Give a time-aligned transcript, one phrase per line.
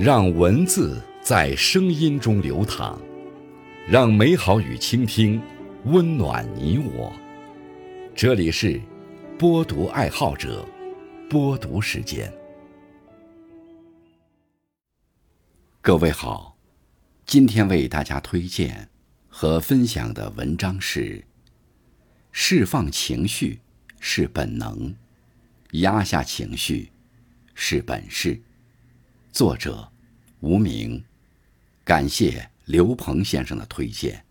[0.00, 2.98] 让文字在声音中流淌，
[3.86, 5.38] 让美好与倾听
[5.84, 7.12] 温暖你我。
[8.14, 8.80] 这里是
[9.38, 10.66] 播读爱好者
[11.28, 12.32] 播读时间。
[15.82, 16.56] 各位好，
[17.26, 18.88] 今天为大家推荐
[19.28, 21.22] 和分享的文章是：
[22.32, 23.58] 释放情绪
[23.98, 24.94] 是本能，
[25.72, 26.88] 压下情绪
[27.54, 28.40] 是本事。
[29.32, 29.86] 作者。
[30.40, 31.04] 无名，
[31.84, 34.24] 感谢刘鹏先生的推荐。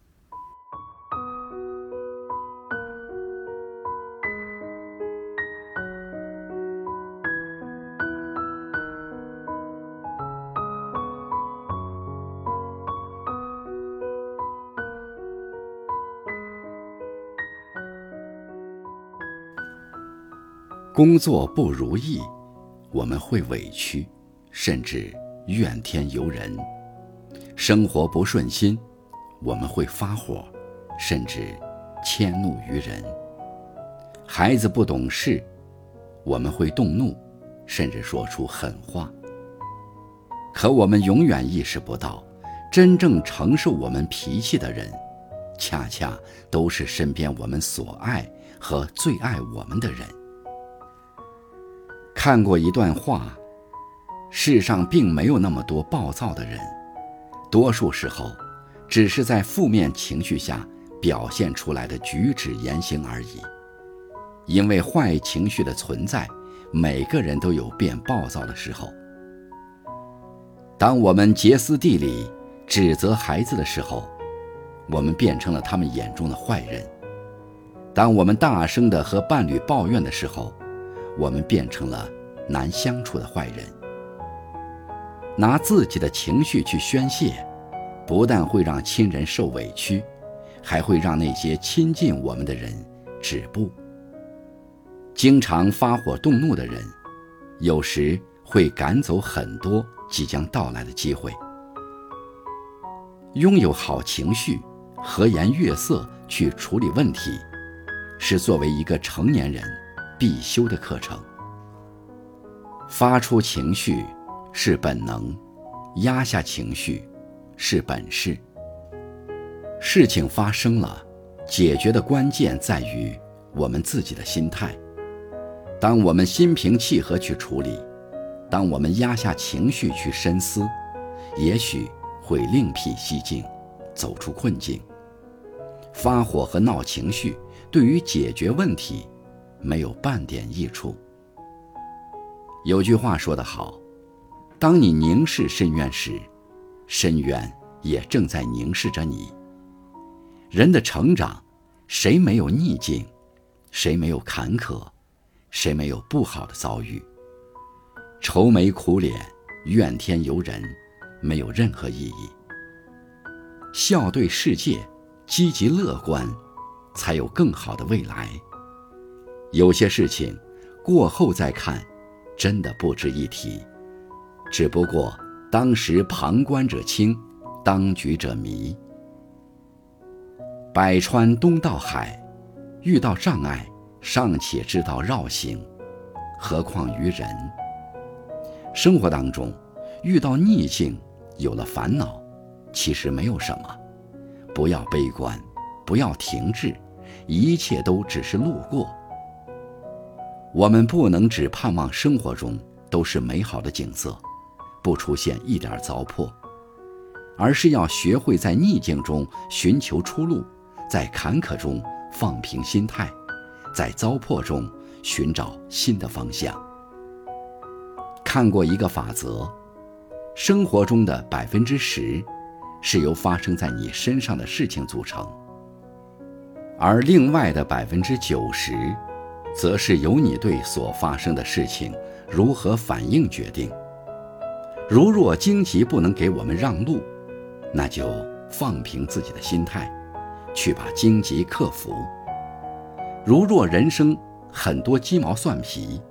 [20.92, 22.20] 工作不如意，
[22.92, 24.06] 我们会委屈，
[24.52, 25.14] 甚至。
[25.48, 26.56] 怨天尤人，
[27.56, 28.78] 生活不顺心，
[29.42, 30.46] 我们会发火，
[31.00, 31.58] 甚至
[32.06, 33.02] 迁怒于人；
[34.28, 35.44] 孩子不懂事，
[36.24, 37.18] 我们会动怒，
[37.66, 39.12] 甚至说出狠话。
[40.54, 42.24] 可我们永远意识不到，
[42.72, 44.88] 真正承受我们脾气的人，
[45.58, 46.16] 恰恰
[46.52, 48.24] 都是身边我们所爱
[48.60, 50.08] 和最爱我们的人。
[52.14, 53.36] 看过一段话。
[54.30, 56.60] 世上并没有那么多暴躁的人，
[57.52, 58.32] 多数时候，
[58.88, 60.66] 只是在负面情绪下
[61.02, 63.42] 表现出来的举止言行而已。
[64.46, 66.28] 因为坏情绪的存在，
[66.72, 68.88] 每个人都有变暴躁的时候。
[70.78, 72.30] 当我们歇斯底里
[72.66, 74.08] 指责孩子的时候，
[74.90, 76.82] 我们变成了他们眼中的坏人；
[77.94, 80.54] 当我们大声地和伴侣抱怨的时候，
[81.18, 82.08] 我们变成了
[82.48, 83.79] 难相处的坏人。
[85.40, 87.34] 拿自己的情绪去宣泄，
[88.06, 90.04] 不但会让亲人受委屈，
[90.62, 92.74] 还会让那些亲近我们的人
[93.22, 93.72] 止步。
[95.16, 96.84] 经常发火动怒的人，
[97.62, 101.32] 有时会赶走很多即将到来的机会。
[103.36, 104.60] 拥有好情绪，
[104.98, 107.32] 和颜悦色去处理问题，
[108.18, 109.64] 是作为一个成年人
[110.18, 111.18] 必修的课程。
[112.90, 114.04] 发出情绪。
[114.52, 115.36] 是本能，
[115.98, 117.08] 压下情绪
[117.56, 118.38] 是本事。
[119.80, 121.02] 事情发生了，
[121.48, 123.18] 解决的关键在于
[123.56, 124.78] 我们自己的心态。
[125.80, 127.80] 当我们心平气和去处理，
[128.50, 130.68] 当我们压下情绪去深思，
[131.38, 131.90] 也许
[132.22, 133.44] 会另辟蹊径，
[133.94, 134.82] 走出困境。
[135.94, 137.38] 发火和闹情绪
[137.72, 139.08] 对于解决问题
[139.62, 140.96] 没有半点益处。
[142.66, 143.80] 有句话说得好。
[144.60, 146.20] 当你凝视深渊时，
[146.86, 147.50] 深渊
[147.82, 149.32] 也正在凝视着你。
[150.50, 151.42] 人的成长，
[151.88, 153.08] 谁没有逆境？
[153.72, 154.86] 谁没有坎坷？
[155.50, 157.02] 谁没有不好的遭遇？
[158.20, 159.26] 愁眉苦脸、
[159.64, 160.62] 怨天尤人，
[161.22, 162.30] 没有任何意义。
[163.74, 164.86] 笑对世界，
[165.26, 166.28] 积极乐观，
[166.94, 168.30] 才有更好的未来。
[169.54, 170.38] 有些事情，
[170.84, 171.82] 过后再看，
[172.36, 173.64] 真的不值一提。
[174.52, 175.18] 只不过
[175.52, 177.18] 当时旁观者清，
[177.64, 178.76] 当局者迷。
[180.74, 182.22] 百川东到海，
[182.82, 183.66] 遇到障碍
[184.02, 185.60] 尚且知道绕行，
[186.40, 187.28] 何况于人？
[188.74, 189.52] 生活当中
[190.04, 191.00] 遇到逆境，
[191.38, 192.22] 有了烦恼，
[192.72, 193.76] 其实没有什么。
[194.54, 195.40] 不要悲观，
[195.86, 196.76] 不要停滞，
[197.28, 198.88] 一切都只是路过。
[200.54, 202.58] 我们不能只盼望生活中
[202.90, 204.18] 都是美好的景色。
[204.82, 206.32] 不出现一点糟粕，
[207.38, 210.44] 而是要学会在逆境中寻求出路，
[210.90, 211.82] 在坎坷中
[212.12, 213.12] 放平心态，
[213.76, 214.70] 在糟粕中
[215.04, 216.60] 寻找新的方向。
[218.24, 219.52] 看过一个法则：
[220.36, 222.24] 生活中的百分之十
[222.82, 225.28] 是由发生在你身上的事情组成，
[226.78, 228.74] 而另外的百分之九十，
[229.56, 231.94] 则是由你对所发生的事情
[232.30, 233.72] 如何反应决定。
[234.90, 237.00] 如若荆棘不能给我们让路，
[237.72, 238.10] 那就
[238.50, 239.88] 放平自己的心态，
[240.52, 241.92] 去把荆棘克服；
[243.24, 244.18] 如若人生
[244.52, 246.02] 很多鸡毛蒜皮，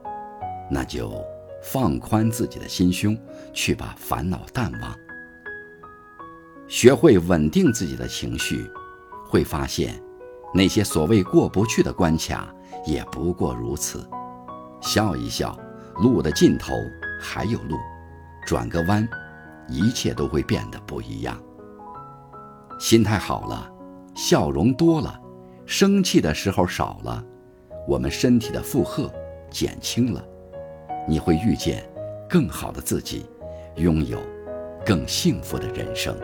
[0.70, 1.12] 那就
[1.60, 3.18] 放宽自己的心胸，
[3.52, 4.96] 去把烦恼淡忘。
[6.68, 8.64] 学会稳定自己的情绪，
[9.28, 10.00] 会发现，
[10.54, 12.54] 那些所谓过不去的关卡，
[12.86, 14.08] 也不过如此。
[14.80, 15.58] 笑一笑，
[15.96, 16.74] 路的尽头
[17.20, 17.76] 还有路。
[18.48, 19.06] 转个弯，
[19.68, 21.38] 一切都会变得不一样。
[22.80, 23.70] 心态好了，
[24.14, 25.20] 笑容多了，
[25.66, 27.22] 生气的时候少了，
[27.86, 29.12] 我们身体的负荷
[29.50, 30.24] 减轻了，
[31.06, 31.86] 你会遇见
[32.26, 33.26] 更好的自己，
[33.76, 34.18] 拥有
[34.82, 36.16] 更幸福的人生。